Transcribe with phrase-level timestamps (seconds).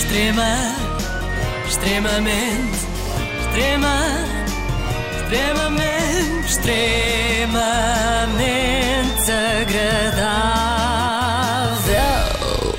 [0.00, 0.56] Extrema,
[1.68, 2.78] extremamente,
[3.42, 3.96] extrema,
[5.20, 7.60] extremamente, extremamente
[9.60, 10.80] agradável.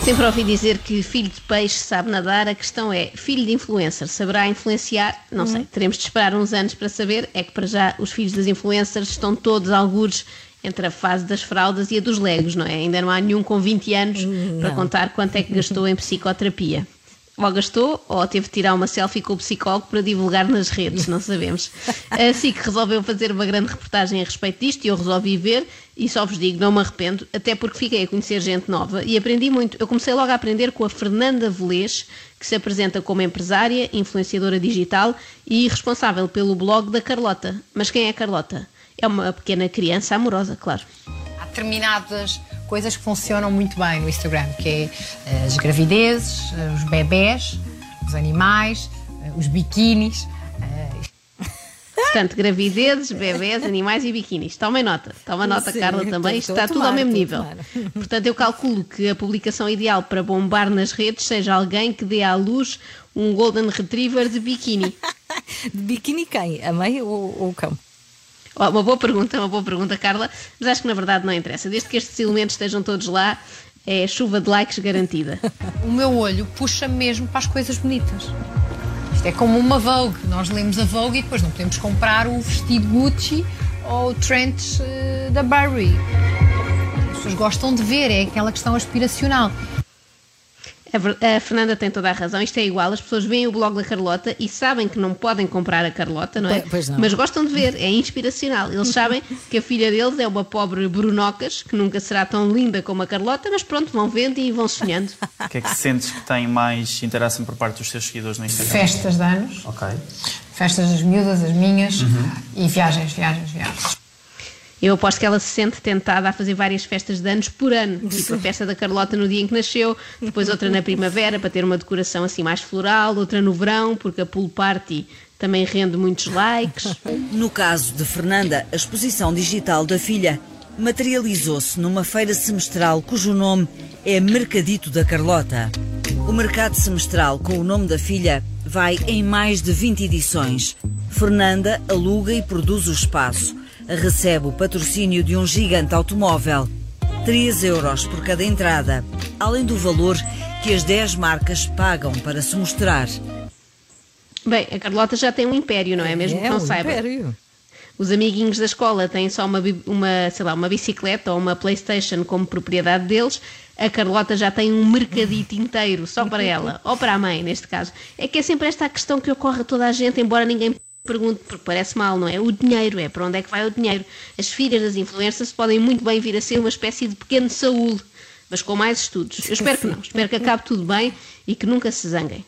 [0.04, 2.48] Sempre ouvi dizer que filho de peixe sabe nadar.
[2.50, 5.16] A questão é, filho de influencer saberá influenciar?
[5.32, 7.30] Não sei, teremos de esperar uns anos para saber.
[7.36, 10.26] É que para já os filhos das influencers estão todos algures
[10.64, 12.74] entre a fase das fraldas e a dos legos, não é?
[12.74, 14.28] Ainda não há nenhum com 20 anos
[14.60, 16.86] para contar quanto é que gastou em psicoterapia.
[17.38, 21.08] Ou gastou, ou teve de tirar uma selfie com o psicólogo para divulgar nas redes,
[21.08, 21.72] não sabemos.
[22.10, 26.10] A SIC resolveu fazer uma grande reportagem a respeito disto e eu resolvi ver e
[26.10, 29.50] só vos digo, não me arrependo, até porque fiquei a conhecer gente nova e aprendi
[29.50, 29.78] muito.
[29.80, 32.06] Eu comecei logo a aprender com a Fernanda Velez,
[32.40, 35.16] que se apresenta como empresária, influenciadora digital
[35.48, 37.62] e responsável pelo blog da Carlota.
[37.74, 38.68] Mas quem é a Carlota?
[38.98, 40.82] É uma pequena criança amorosa, claro.
[41.40, 42.40] Há determinadas
[42.72, 44.90] coisas que funcionam muito bem no Instagram, que é
[45.26, 47.60] eh, as gravidezes, eh, os bebés,
[48.08, 48.90] os animais,
[49.26, 50.26] eh, os biquínis.
[51.94, 54.56] Portanto, gravidezes, bebés, animais e biquínis.
[54.56, 55.14] Tomem nota.
[55.26, 56.38] Toma nota, Sim, Carla, também.
[56.38, 57.46] estou Está tudo ao mesmo nível.
[57.94, 62.24] Portanto, eu calculo que a publicação ideal para bombar nas redes seja alguém que dê
[62.24, 62.80] à luz
[63.14, 64.96] um Golden Retriever de biquíni.
[65.74, 66.64] De biquíni quem?
[66.64, 67.78] A mãe ou, ou o cão?
[68.56, 70.30] Uma boa pergunta, uma boa pergunta, Carla.
[70.60, 71.70] Mas acho que na verdade não interessa.
[71.70, 73.38] Desde que estes elementos estejam todos lá,
[73.86, 75.40] é chuva de likes garantida.
[75.84, 78.30] o meu olho puxa mesmo para as coisas bonitas.
[79.14, 80.18] Isto é como uma Vogue.
[80.28, 83.46] Nós lemos a Vogue e depois não podemos comprar o vestido Gucci
[83.90, 85.96] ou o trench eh, da Burberry.
[87.12, 89.52] As pessoas gostam de ver, é aquela questão aspiracional.
[90.94, 92.92] A, ver- a Fernanda tem toda a razão, isto é igual.
[92.92, 96.42] As pessoas veem o blog da Carlota e sabem que não podem comprar a Carlota,
[96.42, 96.62] não é?
[96.62, 97.00] Pois- não.
[97.00, 98.72] Mas gostam de ver, é inspiracional.
[98.72, 102.82] Eles sabem que a filha deles é uma pobre Brunocas, que nunca será tão linda
[102.82, 105.12] como a Carlota, mas pronto, vão vendo e vão sonhando.
[105.44, 108.46] O que é que sentes que tem mais interação por parte dos teus seguidores no
[108.46, 108.72] Instagram?
[108.72, 109.88] Festas de anos, Ok.
[110.54, 111.96] festas das miúdas, as minhas
[112.56, 113.98] e viagens, viagens, viagens.
[114.82, 118.00] Eu aposto que ela se sente tentada a fazer várias festas de anos por ano.
[118.10, 121.50] Tipo a festa da Carlota no dia em que nasceu, depois outra na primavera para
[121.50, 125.06] ter uma decoração assim mais floral, outra no verão, porque a pool party
[125.38, 126.96] também rende muitos likes.
[127.32, 130.40] No caso de Fernanda, a exposição digital da filha
[130.78, 133.68] materializou-se numa feira semestral cujo nome
[134.06, 135.72] é Mercadito da Carlota.
[136.28, 140.76] O mercado semestral com o nome da filha vai em mais de 20 edições.
[141.10, 143.56] Fernanda aluga e produz o espaço.
[143.96, 146.66] Recebe o patrocínio de um gigante automóvel.
[147.26, 149.04] 3 euros por cada entrada,
[149.38, 150.16] além do valor
[150.64, 153.10] que as 10 marcas pagam para se mostrar.
[154.46, 156.16] Bem, a Carlota já tem um império, não é?
[156.16, 156.90] Mesmo que é não um saiba.
[156.90, 157.36] império.
[157.98, 162.24] Os amiguinhos da escola têm só uma, uma, sei lá, uma bicicleta ou uma Playstation
[162.24, 163.42] como propriedade deles.
[163.78, 167.68] A Carlota já tem um mercadito inteiro só para ela, ou para a mãe, neste
[167.68, 167.92] caso.
[168.18, 170.74] É que é sempre esta a questão que ocorre a toda a gente, embora ninguém
[171.04, 172.40] pergunte, porque parece mal, não é?
[172.40, 174.06] O dinheiro, é para onde é que vai o dinheiro?
[174.38, 178.00] As filhas das influências podem muito bem vir a ser uma espécie de pequeno Saúl,
[178.50, 179.48] mas com mais estudos.
[179.48, 181.14] Eu espero que não, espero que acabe tudo bem
[181.48, 182.46] e que nunca se zanguem.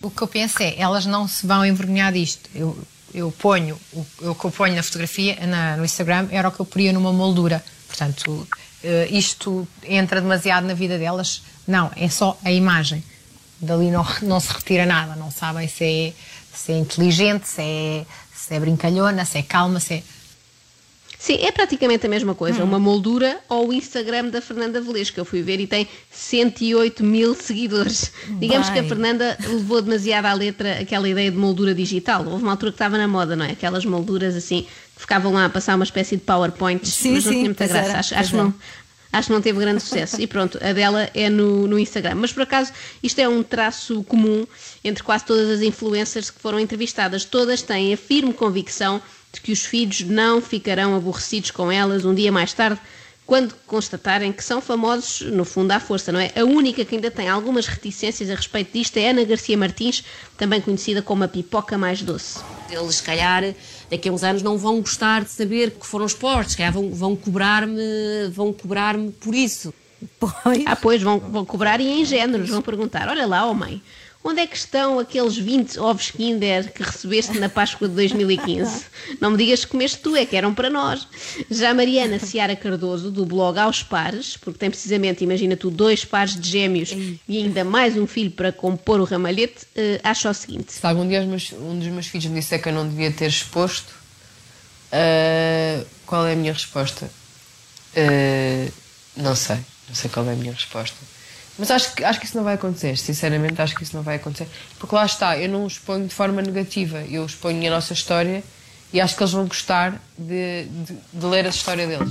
[0.00, 2.48] O que eu penso é, elas não se vão envergonhar disto.
[2.54, 2.78] Eu,
[3.12, 6.60] eu ponho, o, o que eu ponho na fotografia, na- no Instagram, era o que
[6.60, 7.64] eu poria numa moldura.
[7.88, 8.46] Portanto,
[8.84, 11.42] eh, isto entra demasiado na vida delas.
[11.66, 13.02] Não, é só a imagem.
[13.60, 15.16] Dali não, não se retira nada.
[15.16, 16.12] Não sabem se é,
[16.52, 20.02] se é inteligente, se é, se é brincalhona, se é calma, se é...
[21.18, 22.62] Sim, é praticamente a mesma coisa.
[22.62, 27.02] Uma moldura ou o Instagram da Fernanda Velez, que eu fui ver e tem 108
[27.02, 28.12] mil seguidores.
[28.38, 28.84] Digamos que a.
[28.84, 32.24] Fernanda levou demasiado à letra aquela ideia de moldura digital.
[32.24, 33.50] Houve uma altura que estava na moda, não é?
[33.50, 34.62] Aquelas molduras assim,
[34.94, 37.66] que ficavam lá a passar uma espécie de PowerPoints, Sim, mas não sim, tinha muita
[37.66, 37.88] graça.
[37.88, 38.54] era, acho, acho não.
[39.12, 40.20] Acho que não teve grande sucesso.
[40.20, 42.16] E pronto, a dela é no, no Instagram.
[42.16, 44.46] Mas por acaso, isto é um traço comum
[44.84, 47.24] entre quase todas as influencers que foram entrevistadas.
[47.24, 49.00] Todas têm a firme convicção
[49.32, 52.80] de que os filhos não ficarão aborrecidos com elas um dia mais tarde,
[53.26, 56.32] quando constatarem que são famosos, no fundo, à força, não é?
[56.34, 60.02] A única que ainda tem algumas reticências a respeito disto é Ana Garcia Martins,
[60.38, 62.40] também conhecida como a pipoca mais doce.
[62.70, 63.44] Eles, se calhar,
[63.90, 67.16] daqui a uns anos não vão gostar de saber que foram esportes, calhar vão, vão
[67.16, 67.80] cobrar-me
[68.30, 69.72] vão cobrar-me por isso.
[70.18, 70.64] Pois.
[70.64, 73.82] Ah, pois, vão, vão cobrar e em géneros, vão perguntar: olha lá, oh mãe,
[74.24, 78.84] onde é que estão aqueles 20 ovos Kinder que recebeste na Páscoa de 2015?
[79.20, 81.06] Não me digas que comeste tu, é que eram para nós.
[81.50, 86.38] Já Mariana Ciara Cardoso, do blog Aos Pares, porque tem precisamente, imagina tu, dois pares
[86.38, 86.90] de gêmeos
[87.28, 91.06] e ainda mais um filho para compor o ramalhete, eh, acha o seguinte: Se algum
[91.08, 93.92] dia meus- um dos meus filhos me disser que eu não devia ter exposto,
[94.92, 97.10] ah, qual é a minha resposta?
[97.96, 98.70] Ah,
[99.16, 99.56] não sei,
[99.88, 100.96] não sei qual é a minha resposta.
[101.58, 104.16] Mas acho que, acho que isso não vai acontecer, sinceramente, acho que isso não vai
[104.16, 104.46] acontecer.
[104.78, 108.44] Porque lá está, eu não exponho de forma negativa, eu exponho a nossa história
[108.92, 112.08] e acho que eles vão gostar de, de, de ler a história deles.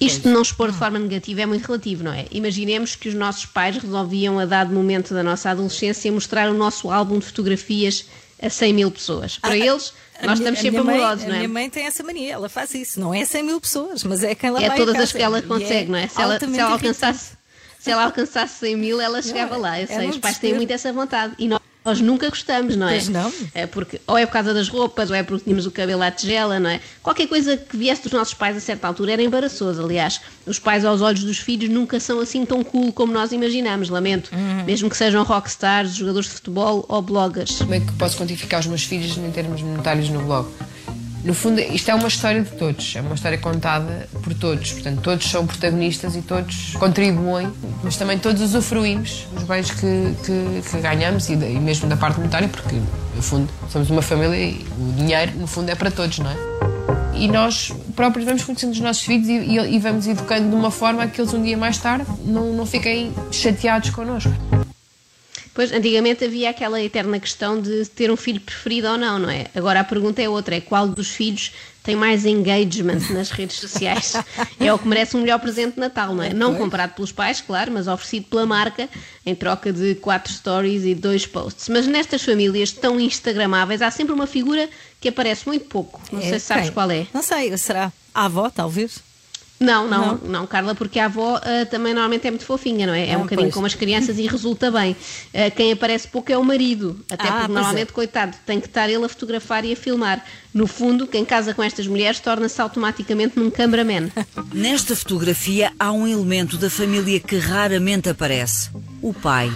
[0.00, 2.26] Isto de não expor de forma negativa é muito relativo, não é?
[2.30, 6.90] Imaginemos que os nossos pais resolviam, a dado momento da nossa adolescência, mostrar o nosso
[6.90, 8.04] álbum de fotografias
[8.42, 9.38] a 100 mil pessoas.
[9.38, 11.38] Para eles, A nós minha- estamos a sempre amorosos, A não é?
[11.38, 13.00] minha mãe tem essa mania, ela faz isso.
[13.00, 15.38] Não é 100 mil pessoas, mas é quem É vai a todas as que ela
[15.38, 16.06] E consegue, não é?
[16.08, 16.60] Se ela, se ela irritante.
[16.72, 17.30] alcançasse,
[17.84, 19.78] se ela alcançasse 100 mil, ela chegava é- lá.
[19.78, 21.34] Eu é sei, um os pais têm muito essa vontade.
[21.38, 22.92] E nós, nós nunca gostamos, não é?
[22.92, 23.30] Pois não.
[23.52, 26.10] É porque, ou é por causa das roupas, ou é porque tínhamos o cabelo à
[26.10, 26.80] tigela, não é?
[27.02, 29.84] Qualquer coisa que viesse dos nossos pais a certa altura era embaraçoso.
[29.84, 33.90] Aliás, os pais aos olhos dos filhos nunca são assim tão cool como nós imaginamos,
[33.90, 34.30] lamento.
[34.32, 34.64] Uhum.
[34.64, 37.58] Mesmo que sejam rockstars, jogadores de futebol ou bloggers.
[37.58, 40.48] Como é que posso quantificar os meus filhos em termos monetários no blog?
[41.24, 44.72] No fundo, isto é uma história de todos, é uma história contada por todos.
[44.72, 47.50] Portanto, todos são protagonistas e todos contribuem,
[47.82, 52.18] mas também todos usufruímos dos bens que, que, que ganhamos e, e mesmo da parte
[52.18, 52.76] monetária, porque,
[53.16, 56.36] no fundo, somos uma família e o dinheiro, no fundo, é para todos, não é?
[57.14, 60.70] E nós próprios vamos conhecendo os nossos filhos e, e- e vamos educando de uma
[60.70, 64.30] forma que eles um dia mais tarde não, não fiquem chateados connosco.
[65.54, 69.46] Pois, antigamente havia aquela eterna questão de ter um filho preferido ou não, não é?
[69.54, 71.52] Agora a pergunta é outra, é qual dos filhos
[71.84, 74.14] tem mais engagement nas redes sociais?
[74.58, 76.32] É o que merece um melhor presente de Natal, não é?
[76.32, 78.88] Não comprado pelos pais, claro, mas oferecido pela marca
[79.24, 81.68] em troca de quatro stories e dois posts.
[81.68, 84.68] Mas nestas famílias tão instagramáveis há sempre uma figura
[85.00, 86.00] que aparece muito pouco.
[86.10, 86.72] Não sei se sabes quem?
[86.72, 87.06] qual é.
[87.12, 88.98] Não sei, será a avó, talvez?
[89.64, 93.08] Não, não, não, Carla, porque a avó ah, também normalmente é muito fofinha, não é?
[93.08, 93.54] É Ah, um bocadinho pois.
[93.54, 94.94] como as crianças e resulta bem.
[95.32, 97.92] Ah, quem aparece pouco é o marido, até Ah, porque normalmente, é.
[97.92, 100.24] coitado, tem que estar ele a fotografar e a filmar.
[100.52, 104.10] No fundo, quem casa com estas mulheres torna-se automaticamente num cameraman.
[104.54, 108.70] Nesta fotografia há um elemento da família que raramente aparece:
[109.02, 109.52] o pai.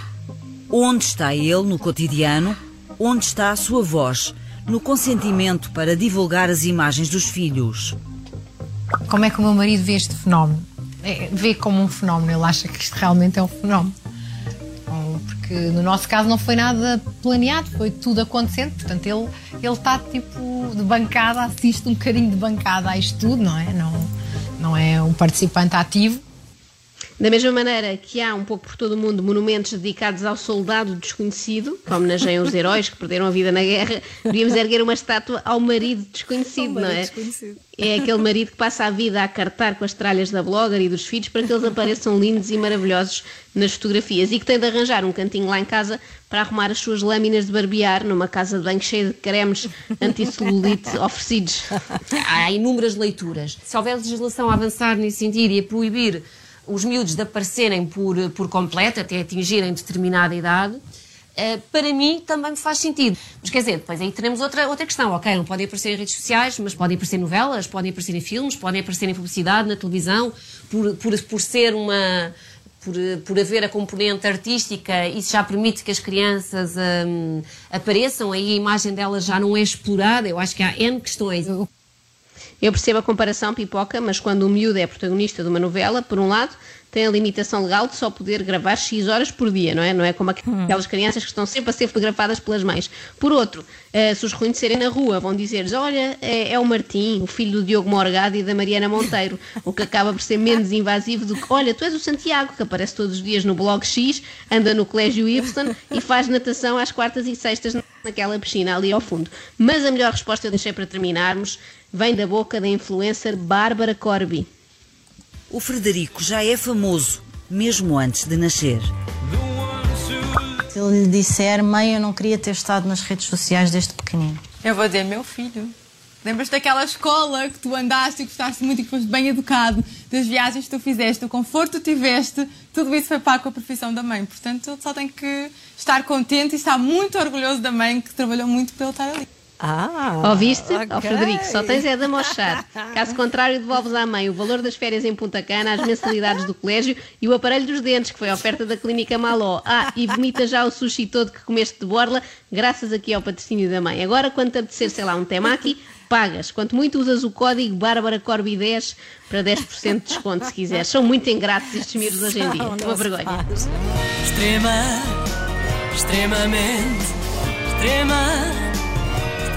[0.69, 2.55] Onde está ele no cotidiano?
[2.99, 4.35] Onde está a sua voz?
[4.67, 7.95] No consentimento para divulgar as imagens dos filhos.
[9.07, 10.61] Como é que o meu marido vê este fenómeno?
[11.03, 13.93] É, vê como um fenómeno, ele acha que isto realmente é um fenómeno.
[15.49, 19.97] Porque no nosso caso não foi nada planeado, foi tudo acontecendo, portanto ele ele está
[19.97, 23.73] tipo de bancada, assiste um bocadinho de bancada a isto tudo, não é?
[23.73, 23.91] Não,
[24.59, 26.19] não é um participante ativo.
[27.19, 30.95] Da mesma maneira que há um pouco por todo o mundo monumentos dedicados ao soldado
[30.95, 35.41] desconhecido, que homenageiam os heróis que perderam a vida na guerra, devíamos erguer uma estátua
[35.43, 37.01] ao marido desconhecido, Ao marido não é?
[37.01, 37.57] desconhecido.
[37.77, 40.87] É aquele marido que passa a vida a cartar com as tralhas da blogger e
[40.87, 43.23] dos filhos para que eles apareçam lindos e maravilhosos
[43.53, 45.99] nas fotografias e que tem de arranjar um cantinho lá em casa
[46.29, 49.67] para arrumar as suas lâminas de barbear numa casa de banho cheia de cremes
[50.01, 51.63] anti-celulite oferecidos.
[52.27, 53.57] Há inúmeras leituras.
[53.63, 56.21] Se houver legislação a avançar nesse sentido e a proibir
[56.69, 60.79] os miúdos de aparecerem por, por completo, até atingirem determinada idade,
[61.35, 63.17] eh, para mim também me faz sentido.
[63.41, 65.11] Mas quer dizer, depois aí teremos outra, outra questão.
[65.13, 68.21] Ok, não podem aparecer em redes sociais, mas podem aparecer em novelas, podem aparecer em
[68.21, 70.33] filmes, podem aparecer em publicidade, na televisão,
[70.69, 72.33] por, por, por ser uma.
[72.81, 72.95] Por,
[73.25, 76.75] por haver a componente artística, isso já permite que as crianças
[77.05, 80.29] hum, apareçam, aí a imagem delas já não é explorada.
[80.29, 81.45] Eu acho que há N questões.
[82.61, 86.19] Eu percebo a comparação, pipoca, mas quando o miúdo é protagonista de uma novela, por
[86.19, 86.55] um lado,
[86.91, 89.93] tem a limitação legal de só poder gravar X horas por dia, não é?
[89.93, 92.89] Não é como aquelas crianças que estão sempre a ser fotografadas pelas mães.
[93.19, 97.21] Por outro, eh, se os reconhecerem na rua, vão dizer-lhes: Olha, é, é o Martim,
[97.21, 100.71] o filho do Diogo Morgado e da Mariana Monteiro, o que acaba por ser menos
[100.71, 103.85] invasivo do que: Olha, tu és o Santiago, que aparece todos os dias no blog
[103.85, 108.91] X, anda no Colégio Y e faz natação às quartas e sextas naquela piscina ali
[108.91, 109.29] ao fundo.
[109.57, 111.59] Mas a melhor resposta eu deixei para terminarmos
[111.91, 114.47] vem da boca da influencer Bárbara Corby.
[115.49, 118.79] O Frederico já é famoso, mesmo antes de nascer.
[120.69, 124.39] Se ele lhe disser, mãe, eu não queria ter estado nas redes sociais desde pequenino.
[124.63, 125.67] Eu vou dizer, meu filho.
[126.23, 130.27] Lembras daquela escola que tu andaste e gostaste muito e que foste bem educado, das
[130.27, 133.93] viagens que tu fizeste, o conforto que tiveste, tudo isso foi pago com a profissão
[133.93, 134.25] da mãe.
[134.25, 138.47] Portanto, ele só tem que estar contente e estar muito orgulhoso da mãe que trabalhou
[138.47, 139.27] muito para ele estar ali.
[139.59, 140.73] Ah, Ouviste?
[140.73, 141.01] Ó ok.
[141.01, 142.65] Frederico, só tens é de amochar.
[142.93, 146.53] Caso contrário, devolves à mãe o valor das férias em Punta Cana, as mensalidades do
[146.53, 149.61] colégio e o aparelho dos dentes, que foi a oferta da Clínica Maló.
[149.65, 153.69] Ah, e vomita já o sushi todo que comeste de borla, graças aqui ao patrocínio
[153.69, 154.01] da mãe.
[154.03, 155.77] Agora, quando te apetecer, sei lá, um temaki,
[156.09, 156.51] pagas.
[156.51, 158.95] Quanto muito usas o código Bárbara Corby 10
[159.29, 160.87] para 10% de desconto, se quiseres.
[160.87, 162.63] São muito ingratos estes miúdos hoje em dia.
[162.63, 163.23] Uma vergonha.
[163.23, 163.69] faz.
[164.23, 164.71] Extrema,
[165.93, 167.05] extremamente,
[167.67, 168.68] extrema,